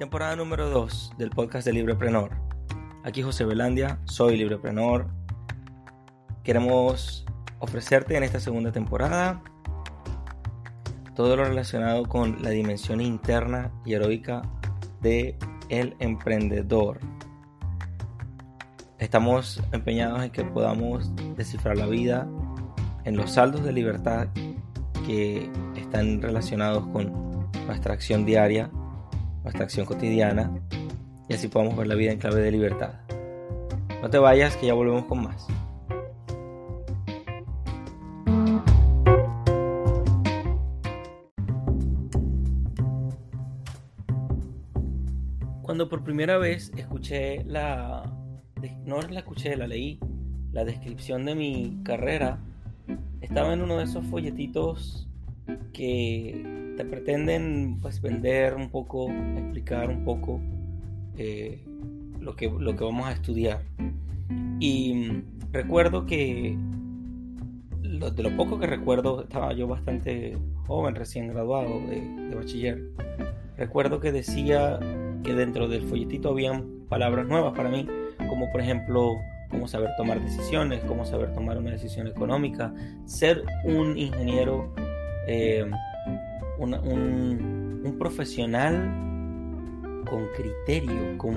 [0.00, 2.30] Temporada número 2 del podcast de Libreprenor.
[3.04, 5.08] Aquí José Belandia, soy Libreprenor.
[6.42, 7.26] Queremos
[7.58, 9.42] ofrecerte en esta segunda temporada
[11.14, 14.40] todo lo relacionado con la dimensión interna y heroica
[15.02, 15.36] de
[15.68, 17.00] emprendedor.
[18.98, 22.26] Estamos empeñados en que podamos descifrar la vida
[23.04, 24.28] en los saldos de libertad
[25.06, 28.70] que están relacionados con nuestra acción diaria
[29.42, 30.50] nuestra acción cotidiana
[31.28, 32.94] y así podamos ver la vida en clave de libertad.
[34.02, 35.46] No te vayas, que ya volvemos con más.
[45.62, 48.02] Cuando por primera vez escuché la...
[48.84, 50.00] No la escuché, la leí,
[50.52, 52.40] la descripción de mi carrera,
[53.20, 55.09] estaba en uno de esos folletitos
[55.72, 56.44] que
[56.88, 60.40] pretenden pues vender un poco, explicar un poco
[61.16, 61.62] eh,
[62.18, 63.62] lo, que, lo que vamos a estudiar.
[64.60, 66.56] Y recuerdo que
[68.08, 72.82] de lo poco que recuerdo, estaba yo bastante joven, recién graduado de, bachiller.
[73.56, 74.78] Recuerdo que decía
[75.22, 77.86] que dentro del folletito habían palabras nuevas para mí,
[78.28, 79.16] como por ejemplo
[79.50, 82.72] cómo saber tomar decisiones, cómo saber tomar una decisión económica,
[83.04, 84.72] ser un ingeniero
[85.26, 85.64] eh,
[86.58, 88.72] un, profesional
[90.08, 91.34] con criterio, con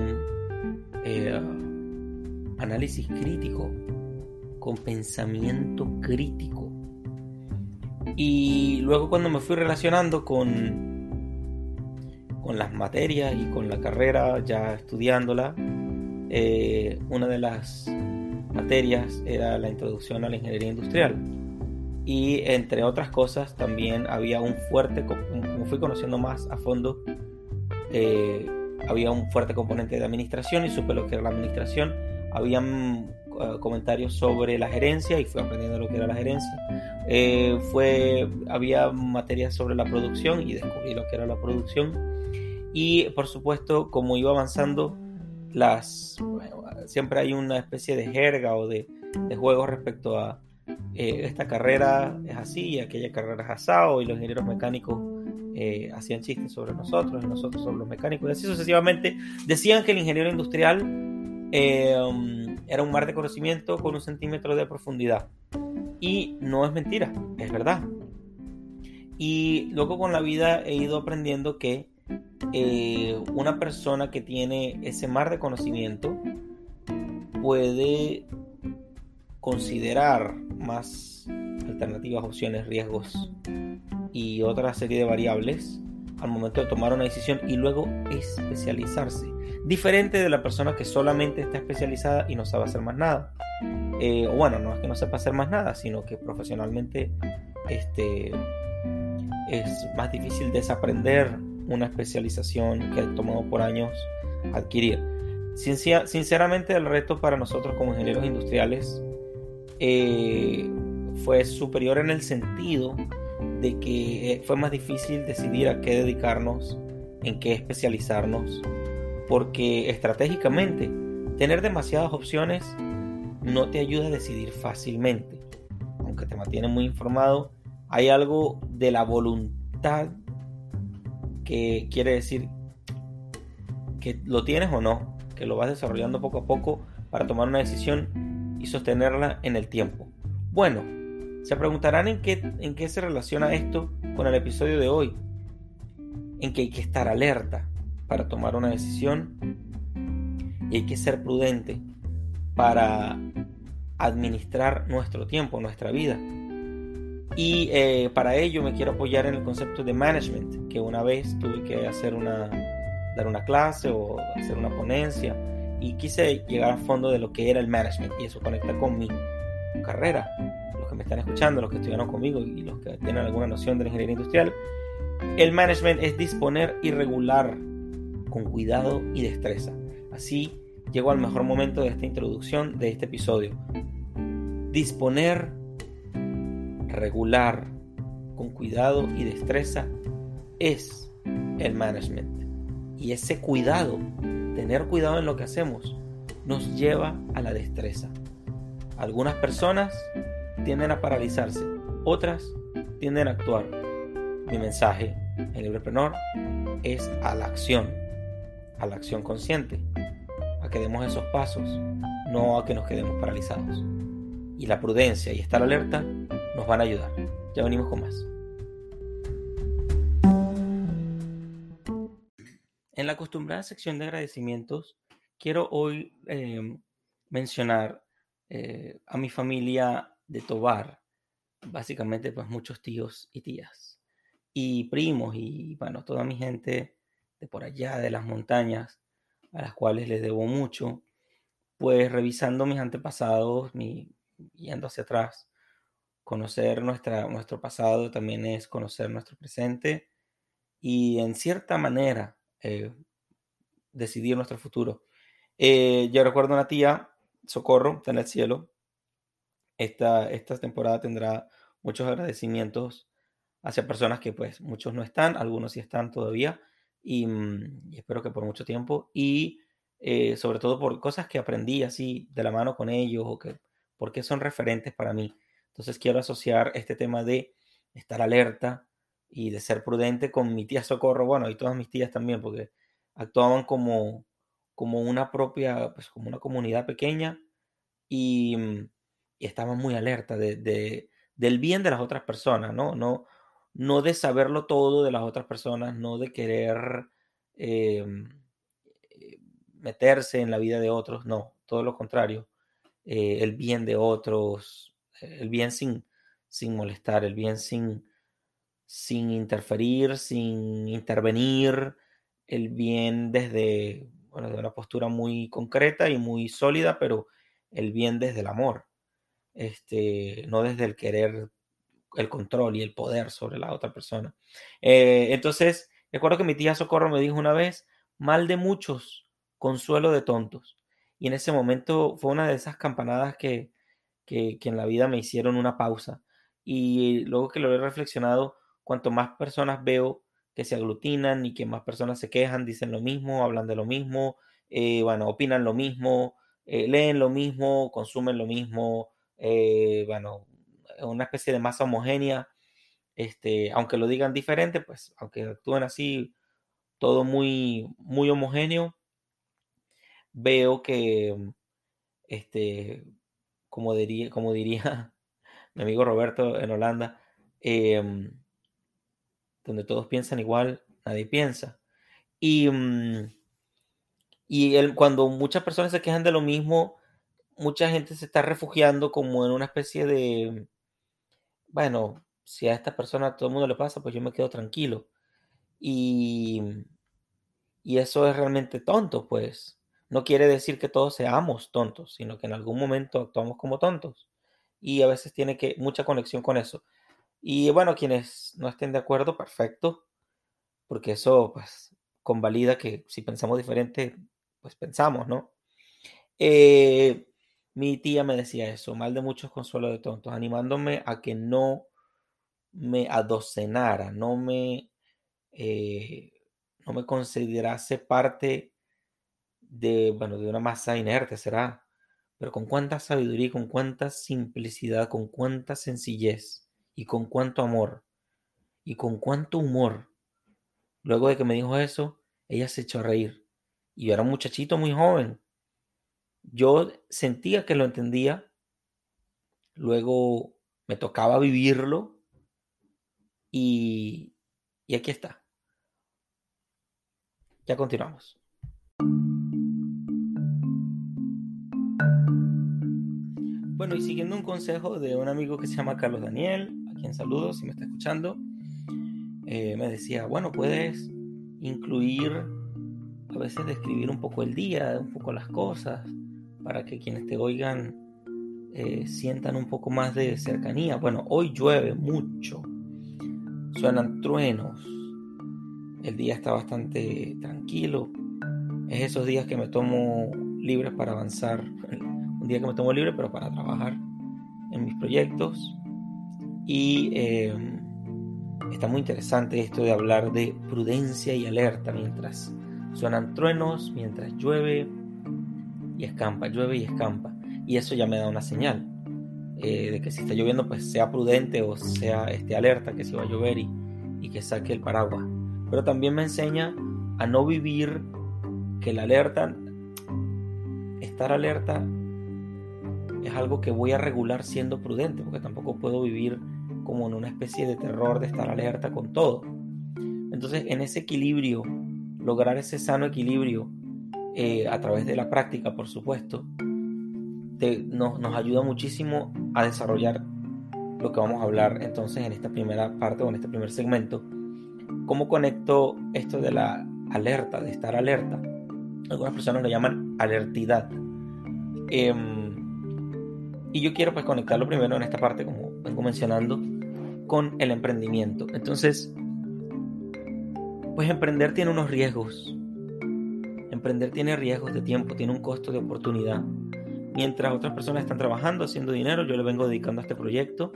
[1.04, 1.40] eh,
[2.58, 3.70] análisis crítico,
[4.58, 6.70] con pensamiento crítico.
[8.16, 11.10] Y luego cuando me fui relacionando con,
[12.42, 15.54] con las materias y con la carrera, ya estudiándola,
[16.30, 17.86] eh, una de las
[18.54, 21.16] materias era la introducción a la ingeniería industrial
[22.04, 27.02] y entre otras cosas también había un fuerte, como fui conociendo más a fondo,
[27.90, 28.46] eh,
[28.88, 31.94] había un fuerte componente de administración y supe lo que era la administración.
[32.32, 36.52] Habían eh, comentarios sobre la gerencia y fui aprendiendo lo que era la gerencia.
[37.08, 41.92] Eh, fue, había materias sobre la producción y descubrí lo que era la producción.
[42.74, 44.98] Y por supuesto, como iba avanzando,
[45.52, 46.16] las,
[46.86, 48.88] siempre hay una especie de jerga o de,
[49.28, 50.40] de juego respecto a
[50.94, 54.98] eh, esta carrera es así, aquella carrera es asado, y los ingenieros mecánicos
[55.54, 59.16] eh, hacían chistes sobre nosotros, y nosotros sobre los mecánicos, y así sucesivamente.
[59.46, 61.96] Decían que el ingeniero industrial eh,
[62.66, 65.28] era un mar de conocimiento con un centímetro de profundidad.
[66.00, 67.82] Y no es mentira, es verdad.
[69.16, 71.88] Y luego con la vida he ido aprendiendo que
[73.32, 76.16] una persona que tiene ese mar de conocimiento
[77.40, 78.26] puede
[79.44, 81.26] considerar más
[81.68, 83.30] alternativas, opciones, riesgos
[84.10, 85.82] y otra serie de variables
[86.22, 89.26] al momento de tomar una decisión y luego especializarse.
[89.66, 93.34] Diferente de la persona que solamente está especializada y no sabe hacer más nada.
[94.00, 97.10] Eh, o bueno, no es que no sepa hacer más nada, sino que profesionalmente
[97.68, 98.32] este,
[99.50, 101.36] es más difícil desaprender
[101.68, 103.92] una especialización que ha tomado por años
[104.54, 105.04] adquirir.
[105.54, 109.02] Sinceramente el reto para nosotros como ingenieros industriales
[109.80, 110.70] eh,
[111.24, 112.96] fue superior en el sentido
[113.60, 116.78] de que eh, fue más difícil decidir a qué dedicarnos,
[117.22, 118.62] en qué especializarnos,
[119.28, 120.90] porque estratégicamente
[121.38, 122.64] tener demasiadas opciones
[123.42, 125.40] no te ayuda a decidir fácilmente.
[125.98, 127.52] Aunque te mantiene muy informado,
[127.88, 130.08] hay algo de la voluntad
[131.44, 132.48] que quiere decir
[134.00, 136.80] que lo tienes o no, que lo vas desarrollando poco a poco
[137.10, 138.08] para tomar una decisión
[138.64, 140.08] y sostenerla en el tiempo.
[140.50, 140.82] Bueno,
[141.44, 145.14] se preguntarán en qué, en qué se relaciona esto con el episodio de hoy.
[146.40, 147.68] En que hay que estar alerta
[148.08, 149.36] para tomar una decisión
[150.70, 151.78] y hay que ser prudente
[152.54, 153.18] para
[153.98, 156.18] administrar nuestro tiempo, nuestra vida.
[157.36, 161.38] Y eh, para ello me quiero apoyar en el concepto de management, que una vez
[161.38, 162.48] tuve que hacer una,
[163.14, 165.36] dar una clase o hacer una ponencia
[165.84, 168.96] y quise llegar a fondo de lo que era el management y eso conecta con
[168.96, 169.06] mi
[169.84, 170.30] carrera.
[170.72, 173.76] Los que me están escuchando, los que estudiaron conmigo y los que tienen alguna noción
[173.76, 174.54] de la ingeniería industrial,
[175.36, 177.54] el management es disponer y regular
[178.30, 179.74] con cuidado y destreza.
[180.10, 180.58] Así
[180.90, 183.54] llego al mejor momento de esta introducción de este episodio.
[184.70, 185.50] Disponer,
[186.88, 187.66] regular
[188.36, 189.86] con cuidado y destreza
[190.58, 191.12] es
[191.58, 192.42] el management.
[192.96, 193.98] Y ese cuidado
[194.54, 195.96] tener cuidado en lo que hacemos
[196.44, 198.08] nos lleva a la destreza.
[198.96, 199.94] Algunas personas
[200.64, 201.64] tienden a paralizarse,
[202.04, 202.44] otras
[203.00, 203.64] tienden a actuar.
[204.46, 206.12] Mi mensaje en Libreprenor
[206.82, 208.02] es a la acción.
[208.78, 209.80] a la acción consciente,
[210.60, 211.62] a que demos esos pasos,
[212.30, 213.82] no a que nos quedemos paralizados.
[214.58, 216.02] Y la prudencia y estar alerta
[216.56, 217.10] nos van a ayudar.
[217.54, 218.33] Ya venimos con más.
[222.96, 224.96] En la acostumbrada sección de agradecimientos,
[225.36, 226.78] quiero hoy eh,
[227.28, 228.04] mencionar
[228.48, 231.02] eh, a mi familia de Tobar,
[231.66, 233.98] básicamente pues muchos tíos y tías,
[234.52, 236.96] y primos y bueno, toda mi gente
[237.40, 239.00] de por allá, de las montañas,
[239.52, 241.02] a las cuales les debo mucho,
[241.76, 244.14] pues revisando mis antepasados, mi,
[244.54, 245.48] yendo hacia atrás,
[246.22, 250.10] conocer nuestra, nuestro pasado también es conocer nuestro presente
[250.80, 252.92] y en cierta manera eh,
[253.92, 255.04] decidir nuestro futuro.
[255.58, 257.10] Eh, yo recuerdo una tía,
[257.46, 258.70] Socorro, está en el cielo.
[259.76, 261.48] Esta, esta temporada tendrá
[261.82, 263.08] muchos agradecimientos
[263.62, 266.60] hacia personas que pues muchos no están, algunos sí están todavía
[267.02, 269.60] y, mm, espero que por mucho tiempo y
[269.98, 273.58] eh, sobre todo por cosas que aprendí así de la mano con ellos o que
[273.96, 275.36] porque son referentes para mí.
[275.68, 277.54] Entonces quiero asociar este tema de
[277.94, 278.86] estar alerta
[279.30, 282.70] y de ser prudente con mi tía Socorro, bueno, y todas mis tías también, porque
[283.14, 284.24] actuaban como,
[284.74, 287.40] como una propia, pues como una comunidad pequeña
[288.08, 288.88] y, mm,
[289.38, 292.94] y estaban muy alerta de, del bien de las otras personas, ¿no?
[292.94, 293.26] No,
[293.74, 297.08] no de saberlo todo de las otras personas, no de querer
[297.56, 298.28] em,
[299.10, 299.38] eh,
[299.74, 302.48] meterse en la vida de otros, no, todo lo contrario,
[303.04, 306.06] eh, el bien de otros, el bien sin,
[306.48, 308.06] sin molestar, el bien sin,
[308.86, 311.96] sin interferir, sin intervenir,
[312.46, 317.26] el bien desde, bueno, de una postura muy concreta y muy sólida, pero
[317.70, 318.86] el bien desde el amor,
[319.54, 321.50] este, no desde el querer
[322.16, 324.34] el control y el poder sobre la otra persona.
[324.80, 327.86] Eh, entonces, recuerdo que mi tía Socorro me dijo una vez,
[328.18, 329.26] mal de muchos,
[329.58, 330.78] consuelo de tontos.
[331.18, 333.72] Y en ese momento fue una de esas campanadas que,
[334.24, 336.22] que, que en la vida me hicieron una pausa.
[336.64, 340.22] Y luego que lo he reflexionado, cuanto más personas veo
[340.54, 343.84] que se aglutinan y que más personas se quejan, dicen lo mismo, hablan de lo
[343.86, 344.36] mismo,
[344.70, 346.36] eh, bueno, opinan lo mismo,
[346.66, 350.46] eh, leen lo mismo, consumen lo mismo, eh, bueno,
[351.00, 352.48] una especie de masa homogénea,
[353.16, 356.34] este, aunque lo digan diferente, pues aunque actúen así,
[356.98, 358.96] todo muy, muy homogéneo,
[360.32, 361.36] veo que,
[362.28, 363.04] este,
[363.70, 365.14] como diría, como diría
[365.74, 367.20] mi amigo Roberto en Holanda,
[367.60, 368.43] em,
[369.64, 371.78] donde todos piensan igual, nadie piensa.
[372.40, 373.32] Y, mm,
[374.48, 376.96] y cuando muchas personas se quejan de lo mismo,
[377.56, 380.66] mucha gente se está refugiando como en una especie de,
[381.68, 385.08] bueno, si a esta persona todo el mundo le pasa, pues yo me quedo tranquilo.
[385.80, 386.62] Y,
[387.82, 389.78] y eso es realmente tonto, pues.
[390.08, 394.28] No quiere decir que todos seamos tontos, sino que en algún momento actuamos como tontos.
[394.80, 396.84] Y a veces tiene que mucha conexión con eso.
[397.46, 400.06] Y bueno, quienes no estén de acuerdo, perfecto,
[400.86, 404.16] porque eso pues convalida que si pensamos diferente,
[404.62, 405.52] pues pensamos, ¿no?
[406.38, 407.28] Eh,
[407.74, 411.88] mi tía me decía eso, mal de muchos consuelo de tontos, animándome a que no
[412.72, 414.90] me adocenara, no me,
[415.52, 416.32] eh,
[416.86, 418.72] no me considerase parte
[419.60, 421.84] de, bueno, de una masa inerte, será,
[422.38, 426.63] pero con cuánta sabiduría, con cuánta simplicidad, con cuánta sencillez
[426.94, 428.04] y con cuánto amor
[428.84, 430.08] y con cuánto humor.
[431.02, 433.46] Luego de que me dijo eso, ella se echó a reír.
[433.94, 435.40] Y yo era un muchachito muy joven.
[436.42, 438.50] Yo sentía que lo entendía.
[439.74, 440.54] Luego
[440.86, 442.18] me tocaba vivirlo.
[443.50, 444.34] Y,
[444.86, 445.42] y aquí está.
[447.66, 448.38] Ya continuamos.
[453.76, 457.58] Bueno, y siguiendo un consejo de un amigo que se llama Carlos Daniel, en saludos
[457.58, 458.36] si me está escuchando,
[459.46, 461.10] eh, me decía, bueno, puedes
[461.60, 462.32] incluir,
[463.28, 466.06] a veces describir un poco el día, un poco las cosas,
[466.62, 467.94] para que quienes te oigan
[468.74, 470.96] eh, sientan un poco más de cercanía.
[470.96, 472.62] Bueno, hoy llueve mucho,
[473.76, 474.84] suenan truenos,
[476.02, 478.10] el día está bastante tranquilo,
[478.88, 481.62] es esos días que me tomo libre para avanzar,
[482.40, 483.96] un día que me tomo libre pero para trabajar
[484.72, 485.76] en mis proyectos
[486.66, 487.80] y em,
[488.72, 492.54] está muy interesante esto de hablar de prudencia y alerta mientras
[492.92, 494.88] suenan truenos, mientras llueve
[495.98, 497.34] y escampa, llueve y escampa.
[497.66, 498.86] Y eso ya me da una señal
[499.58, 503.14] eh, de que si está lloviendo, pues sea prudente o sea este, alerta que si
[503.14, 503.68] va a llover y,
[504.20, 505.24] y que saque el paraguas.
[505.70, 506.74] Pero también me enseña
[507.18, 508.02] a no vivir
[508.80, 509.54] que la alerta,
[511.00, 511.84] estar alerta
[513.22, 516.38] es algo que voy a regular siendo prudente, porque tampoco puedo vivir
[516.84, 519.42] como en una especie de terror de estar alerta con todo.
[520.32, 521.62] Entonces, en ese equilibrio,
[522.18, 523.68] lograr ese sano equilibrio
[524.34, 526.44] eh, a través de la práctica, por supuesto,
[527.86, 530.22] nos, ayuda muchísimo a desarrollar
[531.00, 534.22] lo que vamos a hablar entonces en esta primera parte o en este primer segmento.
[535.06, 538.40] ¿Cómo conecto esto de la alerta, de estar alerta?
[539.10, 540.90] Algunas personas lo llaman alertidad.
[541.90, 542.54] Em,
[543.72, 546.58] y yo quiero pues conectarlo primero en esta parte, como vengo mencionando,
[547.26, 548.46] con el emprendimiento.
[548.52, 549.12] Entonces,
[550.94, 552.56] pues emprender tiene unos riesgos.
[553.70, 556.42] Emprender tiene riesgos de tiempo, tiene un costo de oportunidad.
[557.14, 560.72] Mientras otras personas están trabajando, haciendo dinero, yo le vengo dedicando a este proyecto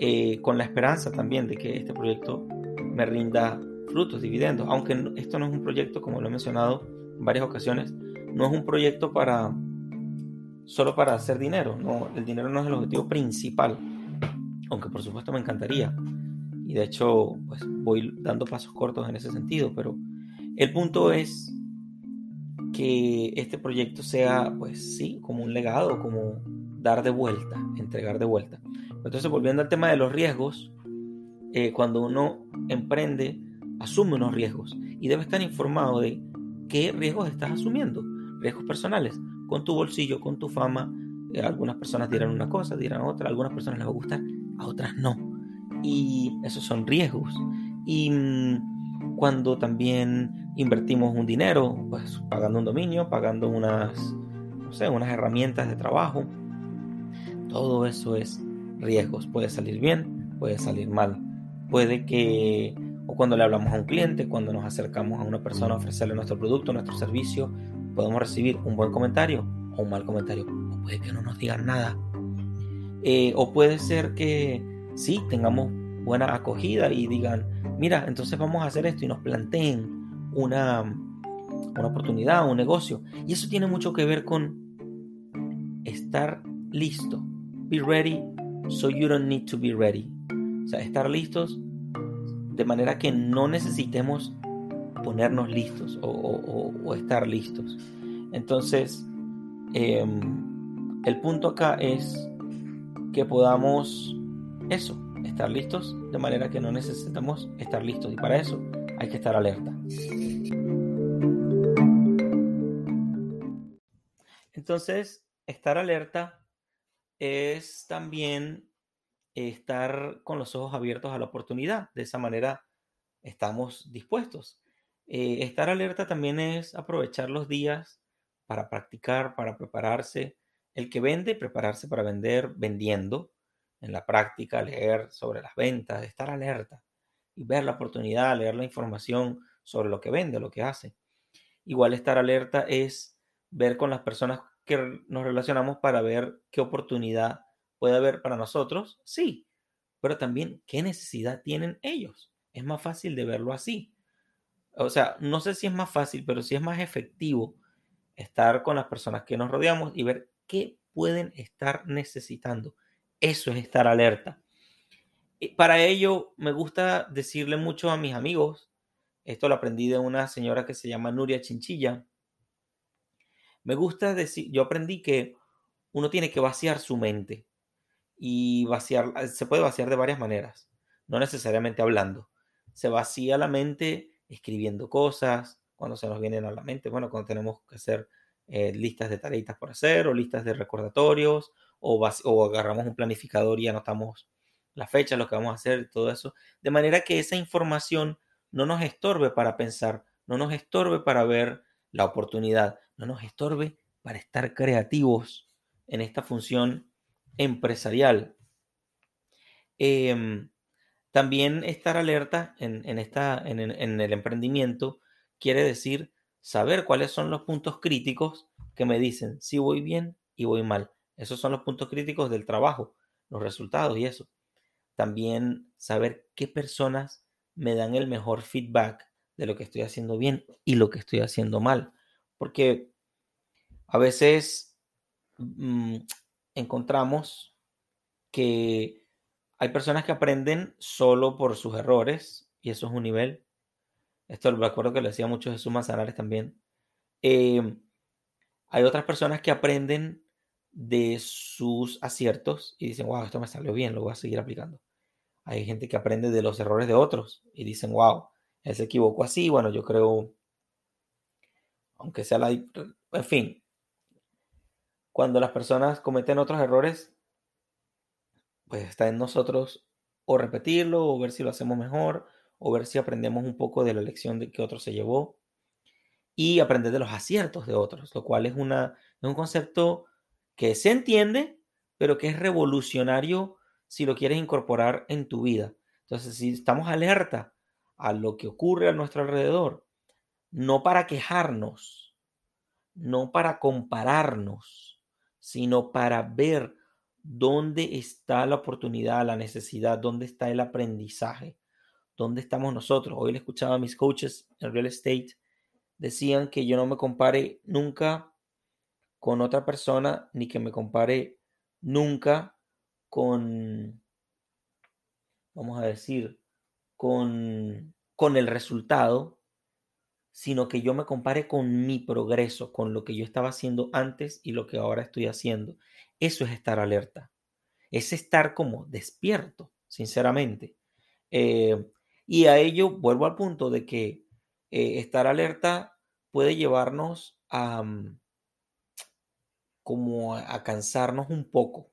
[0.00, 2.46] eh, con la esperanza también de que este proyecto
[2.82, 4.66] me rinda frutos, dividendos.
[4.68, 6.86] Aunque esto no es un proyecto, como lo he mencionado
[7.18, 7.92] en varias ocasiones,
[8.32, 9.52] no es un proyecto para
[10.64, 11.76] solo para hacer dinero.
[11.76, 13.78] No, el dinero no es el objetivo principal,
[14.74, 15.94] aunque por supuesto me encantaría.
[16.66, 19.96] Y de hecho, pues voy dando pasos cortos en ese sentido, pero
[20.56, 21.52] el punto es
[22.72, 26.40] que este proyecto sea, pues sí, como un legado, como
[26.80, 28.60] dar de vuelta, entregar de vuelta.
[29.04, 30.72] Entonces, volviendo al tema de los riesgos,
[31.52, 33.40] eh, cuando uno emprende,
[33.78, 36.20] asume unos riesgos y debe estar informado de
[36.68, 38.02] qué riesgos estás asumiendo,
[38.40, 40.92] riesgos personales, con tu bolsillo, con tu fama.
[41.32, 44.20] Eh, algunas personas dirán una cosa, dirán otra, algunas personas les va a gustar,
[44.58, 45.16] a otras no.
[45.82, 47.34] Y esos son riesgos.
[47.84, 54.14] Y mm, cuando también invertimos un dinero, pues pagando un dominio, pagando unas,
[54.58, 56.24] no sé, unas herramientas de trabajo,
[57.48, 58.42] todo eso es
[58.78, 59.26] riesgos.
[59.26, 61.20] Puede salir bien, puede salir mal.
[61.68, 62.74] Puede que,
[63.06, 66.14] o cuando le hablamos a un cliente, cuando nos acercamos a una persona a ofrecerle
[66.14, 67.52] nuestro producto, nuestro servicio,
[67.94, 69.46] podemos recibir un buen comentario
[69.76, 70.46] o un mal comentario.
[70.72, 71.96] O puede que no nos digan nada.
[73.04, 74.62] Eh, o puede ser que
[74.94, 75.70] sí, tengamos
[76.04, 77.46] buena acogida y digan,
[77.78, 83.02] mira, entonces vamos a hacer esto y nos planteen una, una oportunidad, un negocio.
[83.26, 84.64] Y eso tiene mucho que ver con
[85.84, 87.22] estar listo.
[87.68, 88.22] Be ready
[88.68, 90.10] so you don't need to be ready.
[90.64, 91.60] O sea, estar listos
[92.54, 94.34] de manera que no necesitemos
[95.02, 97.76] ponernos listos o, estar listos.
[98.32, 99.06] Entonces,
[99.74, 102.28] em, el punto acá es
[103.14, 104.14] que podamos
[104.70, 108.60] eso, estar listos de manera que no necesitamos estar listos y para eso
[108.98, 109.72] hay que estar alerta.
[114.52, 116.44] Entonces, estar alerta
[117.20, 118.68] es también
[119.34, 121.90] estar con los ojos abiertos a la oportunidad.
[121.94, 122.64] De esa manera
[123.22, 124.60] estamos dispuestos.
[125.06, 128.00] Eh, estar alerta también es aprovechar los días
[128.46, 130.36] para practicar, para prepararse.
[130.74, 133.30] El que vende, prepararse para vender vendiendo.
[133.80, 136.82] En la práctica, leer sobre las ventas, estar alerta
[137.34, 140.94] y ver la oportunidad, leer la información sobre lo que vende, lo que hace.
[141.66, 143.18] Igual estar alerta es
[143.50, 147.40] ver con las personas que nos relacionamos para ver qué oportunidad
[147.78, 149.46] puede haber para nosotros, sí,
[150.00, 152.32] pero también qué necesidad tienen ellos.
[152.54, 153.94] Es más fácil de verlo así
[154.76, 157.56] o sea, no sé si es más fácil, pero sí es más efectivo
[158.16, 162.74] estar con las personas que nos rodeamos y ver qué pueden estar necesitando.
[163.20, 164.40] Eso es estar alerta.
[165.38, 168.70] Y para ello me gusta decirle mucho a mis amigos,
[169.24, 172.06] esto lo aprendí de una señora que se llama Nuria Chinchilla,
[173.62, 175.36] me gusta decir, yo aprendí que
[175.92, 177.46] uno tiene que vaciar su mente
[178.16, 180.68] y vaciar, se puede vaciar de varias maneras,
[181.06, 182.28] no necesariamente hablando.
[182.74, 187.26] Se vacía la mente escribiendo cosas, cuando se nos vienen a la mente, bueno, cuando
[187.26, 188.08] tenemos que hacer
[188.46, 193.60] eh, listas de tareitas por hacer o listas de recordatorios o, o agarramos un planificador
[193.60, 194.28] y anotamos
[194.74, 198.18] la fecha, lo que vamos a hacer, todo eso, de manera que esa información
[198.50, 203.78] no nos estorbe para pensar, no nos estorbe para ver la oportunidad, no nos estorbe
[204.02, 205.48] para estar creativos
[205.86, 206.90] en esta función
[207.36, 208.36] empresarial.
[209.78, 210.46] Eh,
[211.14, 214.98] también estar alerta en, esta, en, el emprendimiento
[215.38, 216.12] quiere decir
[216.44, 220.90] saber cuáles son los puntos críticos que me dicen si voy bien y voy mal.
[221.16, 222.94] Esos son los puntos críticos del trabajo,
[223.30, 224.28] los resultados y eso.
[224.94, 227.24] También saber qué personas
[227.54, 231.20] me dan el mejor feedback de lo que estoy haciendo bien y lo que estoy
[231.20, 231.94] haciendo mal.
[232.36, 232.92] Porque
[233.86, 234.76] a veces
[235.38, 235.96] mm,
[236.54, 237.56] encontramos
[238.30, 239.02] que
[239.56, 243.43] hay personas que aprenden solo por sus errores y eso es un nivel.
[244.28, 246.60] Esto lo recuerdo que le decía mucho Jesús Manzanares también.
[247.22, 247.80] Em,
[248.68, 250.24] hay otras personas que aprenden
[250.72, 254.80] de sus aciertos y dicen, wow, esto me salió bien, lo voy a seguir aplicando.
[255.44, 258.28] Hay gente que aprende de los errores de otros y dicen, wow,
[258.62, 260.34] él se equivocó así, bueno, yo creo,
[261.98, 262.50] aunque sea la...
[262.50, 263.62] En fin,
[265.12, 267.14] cuando las personas cometen otros errores,
[268.68, 269.86] pues está en nosotros
[270.24, 272.26] o repetirlo o ver si lo hacemos mejor
[272.58, 275.36] o ver si aprendemos un poco de la lección de que otro se llevó
[276.34, 280.06] y aprender de los aciertos de otros, lo cual es, una, es un concepto
[280.56, 281.60] que se entiende,
[281.96, 283.56] pero que es revolucionario
[283.86, 285.74] si lo quieres incorporar en tu vida.
[286.02, 287.54] Entonces, si estamos alerta
[287.96, 289.86] a lo que ocurre a nuestro alrededor,
[290.50, 292.14] no para quejarnos,
[292.94, 295.00] no para compararnos,
[295.38, 296.74] sino para ver
[297.22, 301.56] dónde está la oportunidad, la necesidad, dónde está el aprendizaje,
[302.16, 303.16] dónde estamos nosotros.
[303.20, 305.36] Hoy le escuchaba a mis coaches en real estate,
[305.98, 308.32] decían que yo no me compare nunca
[309.18, 311.38] con otra persona, ni que me compare
[311.80, 312.56] nunca
[313.08, 314.02] con,
[315.54, 316.40] vamos a decir,
[316.96, 319.38] con, con el resultado,
[320.30, 324.40] sino que yo me compare con mi progreso, con lo que yo estaba haciendo antes
[324.42, 325.76] y lo que ahora estoy haciendo.
[326.18, 327.30] Eso es estar alerta.
[327.90, 330.74] Es estar como despierto, sinceramente.
[331.30, 331.86] Eh,
[332.26, 334.24] y a ello vuelvo al punto de que
[334.70, 335.98] eh, estar alerta
[336.30, 338.18] puede llevarnos a, mm,
[339.82, 341.92] como a cansarnos un poco.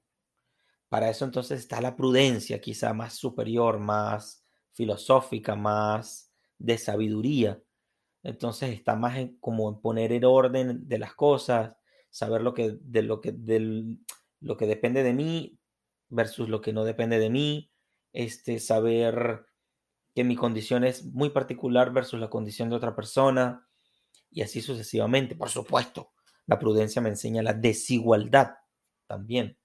[0.89, 7.61] Para eso entonces está la prudencia, quizá más superior, más filosófica, más de sabiduría.
[8.23, 11.75] Entonces está más como en poner el orden de las cosas,
[12.09, 13.33] saber lo que, de lo que,
[14.39, 15.59] lo que depende de mí
[16.09, 17.71] versus lo que no depende de mí,
[18.11, 19.45] este, saber
[20.13, 23.68] que mi condición es muy particular versus la condición de otra persona
[24.29, 25.35] y así sucesivamente.
[25.35, 26.12] Por supuesto,
[26.48, 28.55] la prudencia me enseña la desigualdad
[29.07, 29.57] también.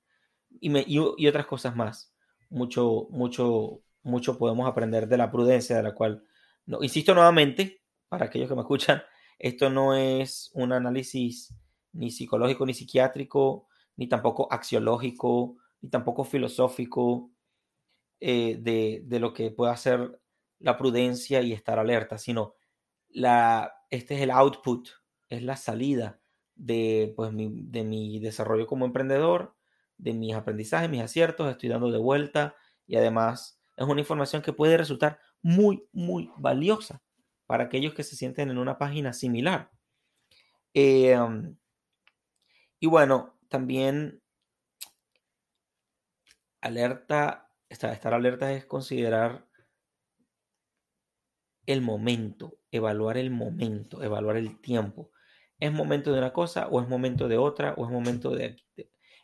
[0.61, 2.13] Y, me, y, otras cosas más.
[2.49, 6.25] Mucho, mucho, mucho podemos aprender de la prudencia, de la cual,
[6.65, 9.03] no, insisto nuevamente, para aquellos que me escuchan,
[9.39, 11.55] esto no es un análisis
[11.93, 17.31] ni psicológico, ni psiquiátrico, ni tampoco axiológico, ni tampoco filosófico
[18.21, 20.21] eh, de, de, lo que puede hacer
[20.59, 22.55] la prudencia y estar alerta, sino
[23.09, 24.89] la, este es el output,
[25.29, 26.21] es la salida
[26.55, 29.57] de, pues, mi, de mi desarrollo como emprendedor,
[29.99, 32.55] de mis aprendizajes, mis aciertos, estoy dando de vuelta
[32.87, 37.03] y además es una información que puede resultar muy, muy valiosa
[37.47, 39.71] para aquellos que se sienten en una página similar.
[40.75, 41.57] Em,
[42.81, 44.23] y bueno, también
[46.61, 49.46] alerta, estar alerta es considerar
[51.67, 55.11] el momento, evaluar el momento, evaluar el tiempo.
[55.59, 58.57] ¿Es momento de una cosa o es momento de otra o es momento de...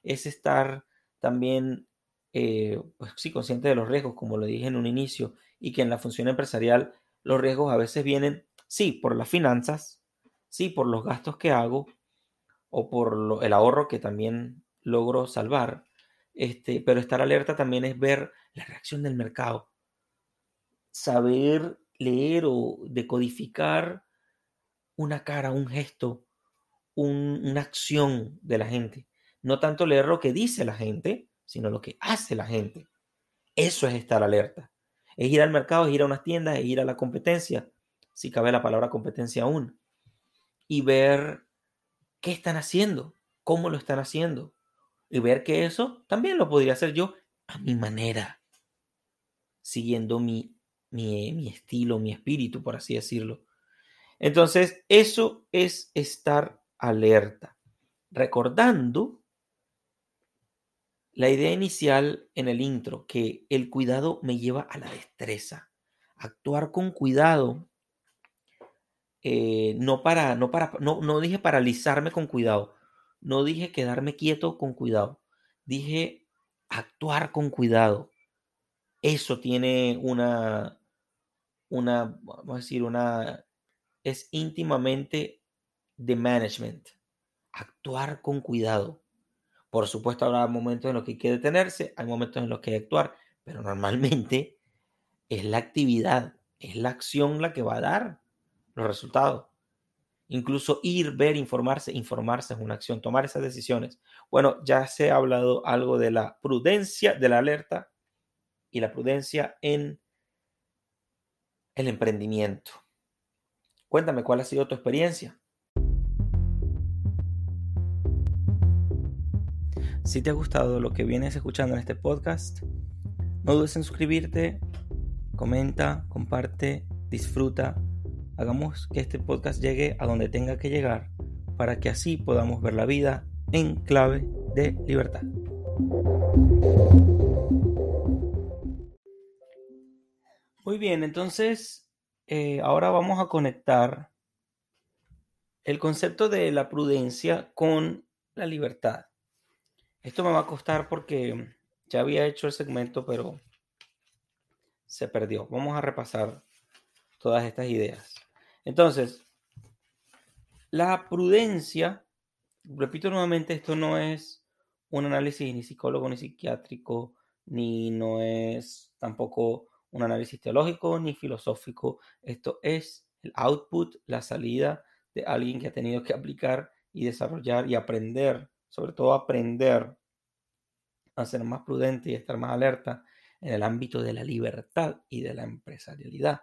[0.02, 0.84] Es estar
[1.20, 1.86] también,
[2.32, 5.82] eh, pues sí, consciente de los riesgos, como lo dije en un inicio, y que
[5.82, 10.02] en la función empresarial los riesgos a veces vienen, sí, por las finanzas,
[10.48, 11.86] sí, por los gastos que hago
[12.70, 15.84] o por el ahorro que también logro salvar.
[16.34, 19.70] Este, pero estar alerta también es ver la reacción del mercado,
[20.90, 24.04] saber leer o decodificar
[24.96, 26.26] una cara, un gesto,
[26.94, 29.08] una acción de la gente.
[29.40, 32.88] No tanto leer lo que dice la gente, sino lo que hace la gente.
[33.56, 34.70] Eso es estar alerta.
[35.16, 37.70] Es ir al mercado, es ir a unas tiendas, es ir a la competencia,
[38.14, 39.78] si cabe la palabra competencia aún,
[40.68, 41.46] y ver
[42.20, 44.54] qué están haciendo, cómo lo están haciendo,
[45.10, 47.14] y ver que eso también lo podría hacer yo
[47.46, 48.42] a mi manera,
[49.60, 50.51] siguiendo mi,
[50.92, 53.42] mi, estilo, mi espíritu, por así decirlo.
[54.18, 57.56] Entonces, eso es estar alerta,
[58.10, 59.22] recordando
[61.12, 65.70] la idea inicial en el intro, que el cuidado me lleva a la destreza.
[66.16, 67.68] Actuar con cuidado,
[69.22, 72.74] eh, no para, no para, no, no dije paralizarme con cuidado,
[73.20, 75.20] no dije quedarme quieto con cuidado,
[75.64, 76.26] dije
[76.68, 78.10] actuar con cuidado.
[79.02, 80.78] Eso tiene una,
[81.72, 83.46] una, vamos a decir, una,
[84.04, 85.42] es íntimamente
[85.96, 86.86] de management.
[87.50, 89.02] Actuar con cuidado.
[89.70, 92.72] Por supuesto, habrá momentos en los que hay que detenerse, hay momentos en los que
[92.72, 94.58] hay que actuar, pero normalmente
[95.30, 98.20] es la actividad, es la acción la que va a dar
[98.74, 99.46] los resultados.
[100.28, 103.98] Incluso ir, ver, informarse, informarse es una acción, tomar esas decisiones.
[104.30, 107.90] Bueno, ya se ha hablado algo de la prudencia, de la alerta
[108.70, 110.01] y la prudencia en
[111.74, 112.72] el emprendimiento.
[113.88, 115.38] Cuéntame cuál ha sido tu experiencia.
[120.04, 122.62] Si te ha gustado lo que vienes escuchando en este podcast,
[123.44, 124.60] no dudes en suscribirte,
[125.36, 127.76] comenta, comparte, disfruta.
[128.36, 131.10] Hagamos que este podcast llegue a donde tenga que llegar
[131.56, 135.22] para que así podamos ver la vida en clave de libertad.
[140.64, 141.90] Muy bien, entonces
[142.28, 144.12] eh, ahora vamos a conectar
[145.64, 149.06] el concepto de la prudencia con la libertad.
[150.04, 151.52] Esto me va a costar porque
[151.88, 153.40] ya había hecho el segmento, pero
[154.86, 155.48] se perdió.
[155.48, 156.44] Vamos a repasar
[157.18, 158.14] todas estas ideas.
[158.64, 159.26] Entonces,
[160.70, 162.04] la prudencia,
[162.62, 164.44] repito nuevamente, esto no es
[164.90, 172.00] un análisis ni psicólogo ni psiquiátrico, ni no es tampoco un análisis teológico ni filosófico.
[172.22, 177.70] Esto es el output, la salida de alguien que ha tenido que aplicar y desarrollar
[177.70, 179.94] y aprender sobre todo aprender
[181.14, 183.04] a ser más prudente y estar más alerta
[183.42, 186.40] en el ámbito de la libertad y de la empresarialidad,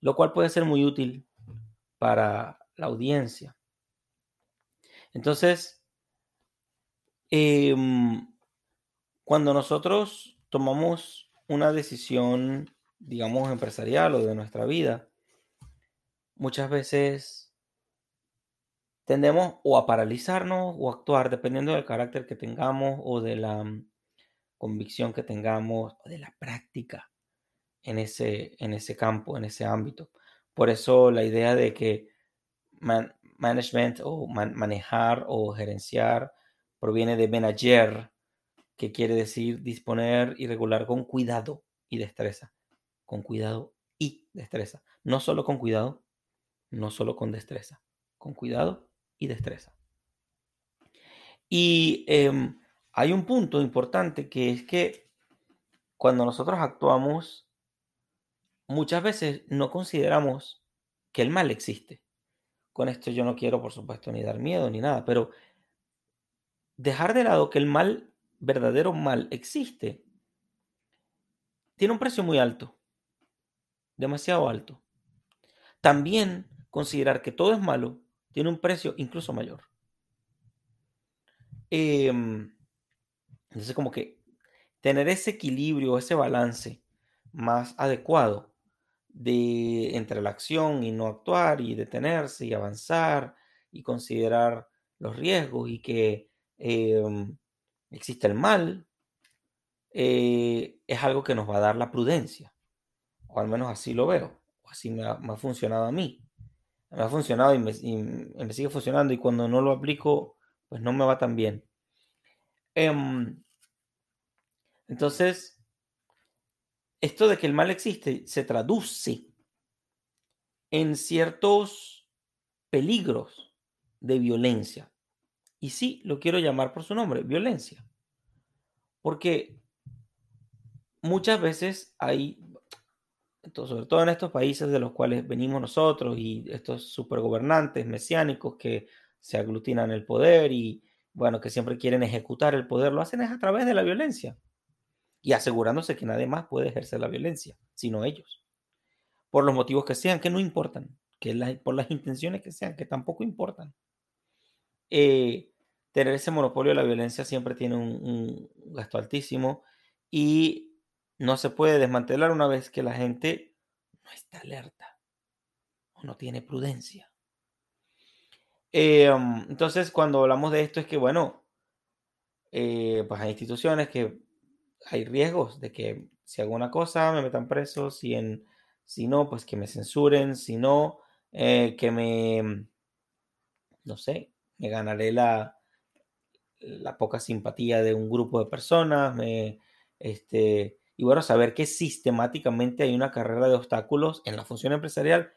[0.00, 1.28] lo cual puede ser muy útil
[1.98, 3.56] para la audiencia.
[5.12, 5.82] Entonces,
[7.30, 8.32] em,
[9.24, 15.08] cuando nosotros tomamos una decisión, digamos, empresarial o de nuestra vida,
[16.34, 17.52] muchas veces
[19.04, 23.64] tendemos o a paralizarnos o a actuar dependiendo del carácter que tengamos o de la
[23.64, 23.88] mm,
[24.58, 27.10] convicción que tengamos o de la práctica
[27.82, 30.10] en ese, en ese campo, en ese ámbito.
[30.54, 32.08] Por eso la idea de que
[33.38, 36.32] management o manejar o gerenciar
[36.78, 38.10] proviene de manager,
[38.76, 42.52] que quiere decir disponer y regular con cuidado y destreza.
[43.06, 44.82] Con cuidado y destreza.
[45.02, 46.02] No solo con cuidado,
[46.70, 47.80] no solo con destreza.
[48.18, 48.88] Con cuidado
[49.18, 49.74] y destreza.
[51.48, 52.60] Y em,
[52.92, 55.08] hay un punto importante que es que
[55.96, 57.48] cuando nosotros actuamos,
[58.66, 60.62] muchas veces no consideramos
[61.12, 62.02] que el mal existe.
[62.72, 65.30] Con esto yo no quiero, por supuesto, ni dar miedo ni nada, pero
[66.76, 70.04] dejar de lado que el mal, verdadero mal, existe,
[71.76, 72.76] tiene un precio muy alto,
[73.96, 74.82] demasiado alto.
[75.80, 78.00] También considerar que todo es malo
[78.32, 79.62] tiene un precio incluso mayor.
[81.70, 82.54] Em,
[83.50, 84.20] entonces, como que
[84.80, 86.82] tener ese equilibrio, ese balance
[87.32, 88.54] más adecuado
[89.08, 93.34] de entre la acción y no actuar y detenerse y avanzar
[93.72, 97.36] y considerar los riesgos y que em,
[97.90, 98.86] existe el mal,
[99.90, 102.52] eh, es algo que nos va a dar la prudencia.
[103.36, 104.40] O al menos así lo veo.
[104.62, 106.26] O así me ha funcionado a mí
[106.90, 107.72] me ha funcionado y me,
[108.52, 111.64] sigue funcionando y cuando no lo aplico, pues no me va tan bien.
[112.74, 113.42] Em,
[114.88, 115.62] entonces,
[117.00, 119.26] esto de que el mal existe se traduce
[120.70, 122.08] en ciertos
[122.70, 123.54] peligros
[124.00, 124.92] de violencia.
[125.58, 127.84] Y sí, lo quiero llamar por su nombre, violencia.
[129.02, 129.60] Porque
[131.02, 132.38] muchas veces hay
[133.54, 138.88] sobre todo en estos países de los cuales venimos nosotros y estos supergobernantes mesiánicos que
[139.20, 140.82] se aglutinan el poder y,
[141.12, 144.36] bueno, que siempre quieren ejecutar el poder, lo hacen es a través de la violencia
[145.22, 148.44] y asegurándose que nadie más puede ejercer la violencia, sino ellos,
[149.30, 152.86] por los motivos que sean, que no importan, que por las intenciones que sean, que
[152.86, 153.74] tampoco importan.
[154.90, 155.50] Eh,
[155.90, 159.64] tener ese monopolio de la violencia siempre tiene un gasto altísimo
[160.10, 160.65] y
[161.18, 163.54] no se puede desmantelar una vez que la gente
[164.04, 164.98] no está alerta
[165.94, 167.10] o no tiene prudencia.
[168.72, 171.44] Em, entonces, cuando hablamos de esto es que, bueno,
[172.52, 174.18] eh, pues hay instituciones que
[174.86, 178.46] hay riesgos de que si hago una cosa me metan preso, si, en,
[178.84, 180.98] si no, pues que me censuren, si no,
[181.32, 182.66] eh, que me,
[183.84, 185.58] no sé, me ganaré la,
[186.60, 189.60] la poca simpatía de un grupo de personas, me,
[189.98, 195.32] este, y bueno, saber que sistemáticamente hay una carrera de obstáculos en la función empresarial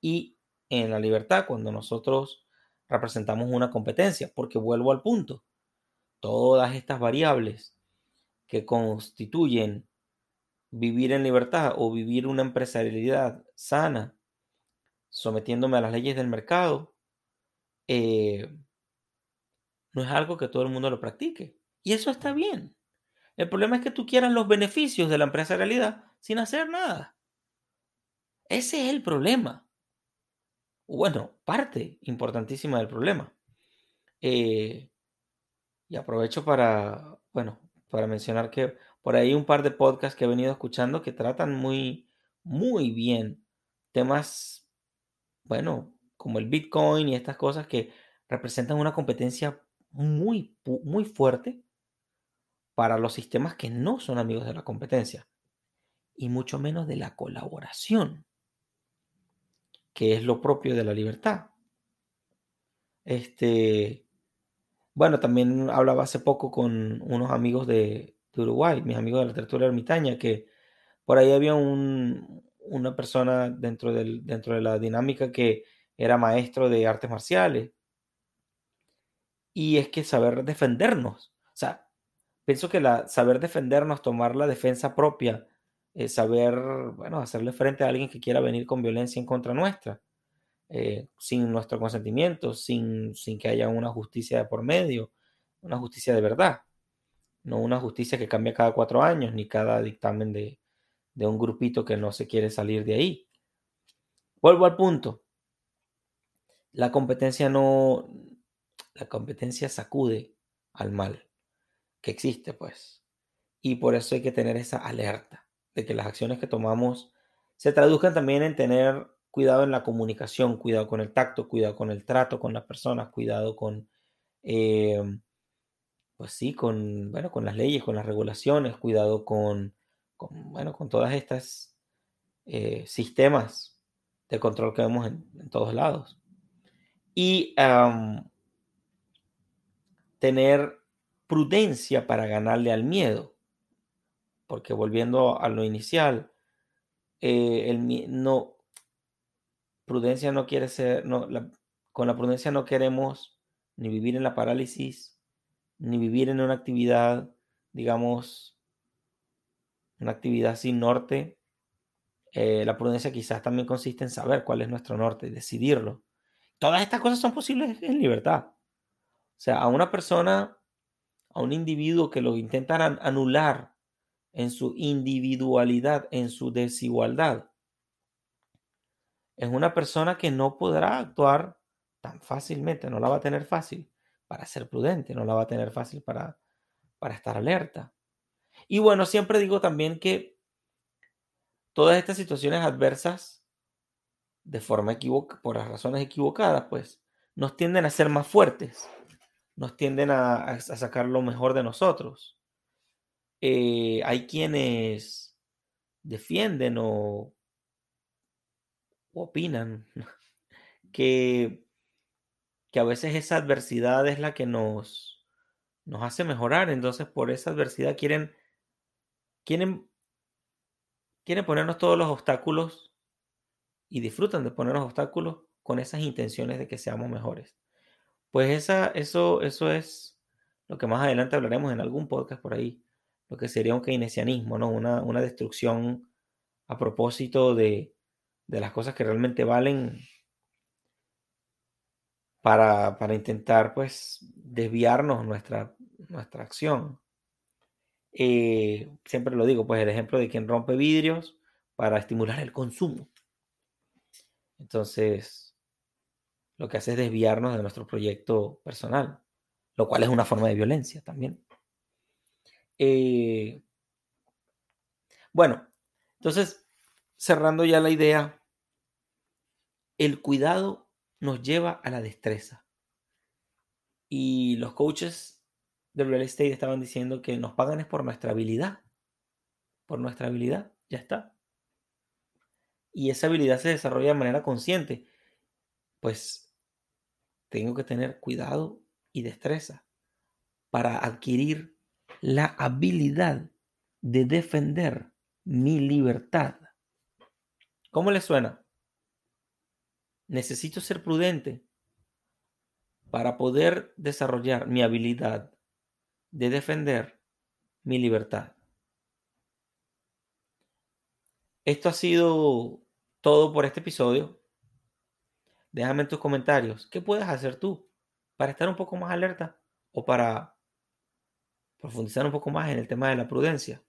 [0.00, 2.46] y en la libertad cuando nosotros
[2.88, 5.44] representamos una competencia, porque vuelvo al punto,
[6.20, 7.74] todas estas variables
[8.46, 9.88] que constituyen
[10.70, 14.14] vivir en libertad o vivir una empresarialidad sana,
[15.10, 16.94] sometiéndome a las leyes del mercado,
[17.88, 18.54] eh,
[19.94, 21.56] no es algo que todo el mundo lo practique.
[21.82, 22.76] Y eso está bien.
[23.38, 27.16] El problema es que tú quieras los beneficios de la empresa realidad sin hacer nada.
[28.50, 29.66] Ese es el problema.
[30.88, 33.32] Bueno, parte importantísima del problema.
[34.22, 34.90] Eh,
[35.88, 37.58] Y aprovecho para, bueno,
[37.90, 41.54] para mencionar que por ahí un par de podcasts que he venido escuchando que tratan
[41.54, 42.10] muy,
[42.42, 43.44] muy bien
[43.92, 44.68] temas,
[45.44, 47.92] bueno, como el Bitcoin y estas cosas que
[48.28, 51.62] representan una competencia muy, muy fuerte
[52.78, 55.26] para los sistemas que no son amigos de la competencia
[56.14, 58.24] y mucho menos de la colaboración,
[59.92, 61.46] que es lo propio de la libertad.
[63.04, 64.06] Este,
[64.94, 69.66] bueno, también hablaba hace poco con unos amigos de, Uruguay, mis amigos de la literatura
[69.66, 70.46] ermitaña, que
[71.04, 75.64] por ahí había una persona dentro, del, dentro de la dinámica que
[75.96, 77.72] era maestro de artes marciales.
[79.52, 81.87] Y es que saber defendernos, o sea,
[82.48, 85.46] pienso que la, saber defendernos, tomar la defensa propia,
[85.92, 86.54] eh, saber,
[86.96, 90.00] bueno, hacerle frente a alguien que quiera venir con violencia en contra nuestra,
[90.70, 95.12] eh, sin nuestro consentimiento, sin, sin que haya una justicia de por medio,
[95.60, 96.62] una justicia de verdad,
[97.42, 100.58] no una justicia que cambia cada cuatro años, ni cada dictamen de,
[101.12, 103.28] de un grupito que no se quiere salir de ahí.
[104.40, 105.22] Vuelvo al punto.
[106.72, 108.08] La competencia no,
[108.94, 110.32] la competencia sacude
[110.72, 111.27] al mal
[112.00, 113.02] que existe, pues.
[113.60, 117.12] Y por eso hay que tener esa alerta de que las acciones que tomamos
[117.56, 121.90] se traduzcan también en tener cuidado en la comunicación, cuidado con el tacto, cuidado con
[121.90, 123.88] el trato con las personas, cuidado con,
[124.42, 125.02] eh,
[126.16, 129.74] pues sí, con, bueno, con las leyes, con las regulaciones, cuidado con,
[130.30, 131.76] bueno, con todas estas
[132.46, 133.80] eh, sistemas
[134.28, 136.18] de control que vemos en, todos lados.
[137.14, 137.54] Y
[140.18, 140.78] tener
[141.28, 143.36] prudencia para ganarle al miedo.
[144.48, 146.32] Porque volviendo a lo inicial,
[147.20, 147.86] eh, el,
[148.22, 148.56] no,
[149.84, 151.28] prudencia no quiere ser, no,
[151.92, 153.38] con la prudencia no queremos
[153.76, 155.18] ni vivir en la parálisis,
[155.78, 157.30] ni vivir en una actividad,
[157.72, 158.58] digamos,
[160.00, 161.38] una actividad sin norte.
[162.32, 166.02] Eh, la prudencia quizás también consiste en saber cuál es nuestro norte, decidirlo.
[166.58, 168.46] Todas estas cosas son posibles en libertad.
[168.46, 170.57] O sea, a una persona,
[171.38, 173.72] a un individuo que lo intentan anular
[174.32, 177.48] en su individualidad, en su desigualdad,
[179.36, 181.60] es una persona que no podrá actuar
[182.00, 183.88] tan fácilmente, no la va a tener fácil
[184.26, 186.40] para ser prudente, no la va a tener fácil para,
[186.98, 187.94] para estar alerta.
[188.66, 190.36] Y bueno, siempre digo también que
[191.72, 193.44] todas estas situaciones adversas,
[194.42, 197.00] de forma equivocada, por las razones equivocadas, pues
[197.36, 198.90] nos tienden a ser más fuertes,
[199.58, 202.38] nos tienden a, sacar lo mejor de nosotros.
[203.40, 205.36] Eh, hay quienes
[206.04, 207.34] defienden o
[209.12, 209.84] opinan
[210.92, 211.66] que,
[212.70, 215.26] que a veces esa adversidad es la que nos,
[215.84, 216.70] nos hace mejorar.
[216.70, 218.32] Entonces, por esa adversidad quieren,
[219.44, 219.90] quieren,
[221.24, 222.94] quieren ponernos todos los obstáculos
[223.88, 227.58] y disfrutan de ponernos obstáculos con esas intenciones de que seamos mejores.
[228.30, 230.18] Pues esa, eso, eso es
[230.68, 232.82] lo que más adelante hablaremos en algún podcast por ahí,
[233.28, 234.68] lo que sería un keynesianismo, ¿no?
[234.68, 236.10] Una, una destrucción
[236.66, 237.94] a propósito de,
[238.46, 240.00] de las cosas que realmente valen
[242.40, 245.76] para, intentar pues desviarnos nuestra,
[246.08, 246.98] nuestra acción.
[248.12, 251.36] Eh, siempre lo digo, pues el ejemplo de quien rompe vidrios
[251.76, 253.08] para estimular el consumo.
[254.58, 255.47] Entonces,
[256.58, 259.20] lo que hace es desviarnos de nuestro proyecto personal,
[259.76, 261.42] lo cual es una forma de violencia también.
[262.78, 263.62] Eh,
[265.32, 265.66] bueno,
[266.18, 266.68] entonces,
[267.16, 268.38] cerrando ya la idea
[269.98, 270.88] el cuidado
[271.20, 272.64] nos lleva a la destreza.
[274.08, 275.42] Y los coaches
[275.92, 278.80] de real estate estaban diciendo que nos pagan es por nuestra habilidad.
[279.86, 281.34] Por nuestra habilidad, ya está.
[282.92, 285.06] Y esa habilidad se desarrolla de manera consciente.
[286.00, 286.47] Pues
[287.48, 288.80] tengo que tener cuidado
[289.12, 289.84] y destreza
[290.70, 291.76] para adquirir
[292.20, 293.50] la habilidad
[294.00, 295.12] de defender
[295.44, 296.56] mi libertad.
[297.90, 298.64] ¿Cómo le suena?
[300.28, 301.64] necesito ser prudente
[303.10, 305.50] para poder desarrollar mi habilidad
[306.30, 307.20] de defender
[307.82, 308.54] mi libertad.
[311.64, 312.82] Esto ha sido
[313.22, 314.40] todo por este episodio.
[315.72, 317.88] Déjame en tus comentarios qué puedes hacer tú
[318.36, 319.60] para estar un poco más alerta
[319.92, 320.56] o para
[321.78, 323.82] profundizar un poco más en el tema de la prudencia,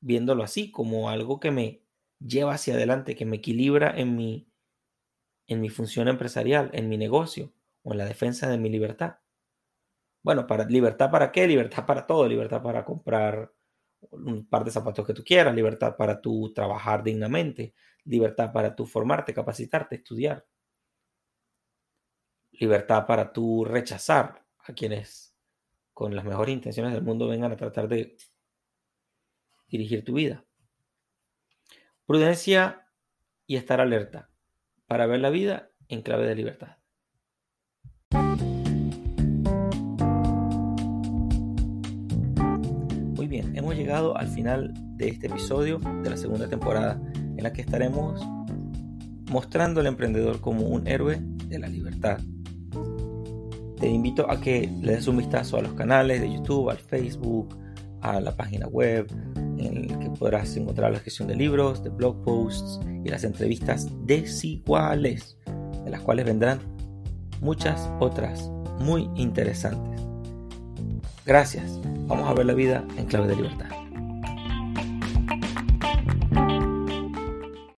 [0.00, 1.82] viéndolo así como algo que me
[2.18, 4.48] lleva hacia adelante, que me equilibra en mi
[5.46, 9.18] en mi función empresarial, en mi negocio o en la defensa de mi libertad.
[10.22, 11.46] Bueno, para libertad para qué?
[11.46, 13.52] Libertad para todo, libertad para comprar
[14.10, 18.86] un par de zapatos que tú quieras, libertad para tú trabajar dignamente, libertad para tú
[18.86, 20.46] formarte, capacitarte, estudiar,
[22.58, 25.34] libertad para tú rechazar a quienes
[25.92, 28.16] con las mejores intenciones del mundo vengan a tratar de
[29.68, 30.44] dirigir tu vida.
[32.06, 32.86] Prudencia
[33.46, 34.30] y estar alerta
[34.86, 36.76] para ver la vida en clave de libertad.
[43.14, 47.52] Muy bien, hemos llegado al final de este episodio de la segunda temporada en la
[47.52, 48.20] que estaremos
[49.30, 52.20] mostrando al emprendedor como un héroe de la libertad.
[53.78, 57.56] Te invito a que le des un vistazo a los canales de YouTube, al Facebook,
[58.00, 59.06] a la página web,
[59.58, 63.88] en el que podrás encontrar la gestión de libros, de blog posts y las entrevistas
[64.06, 65.38] desiguales,
[65.84, 66.60] de las cuales vendrán
[67.40, 70.00] muchas otras muy interesantes.
[71.26, 71.80] Gracias.
[72.06, 73.73] Vamos a ver la vida en clave de libertad.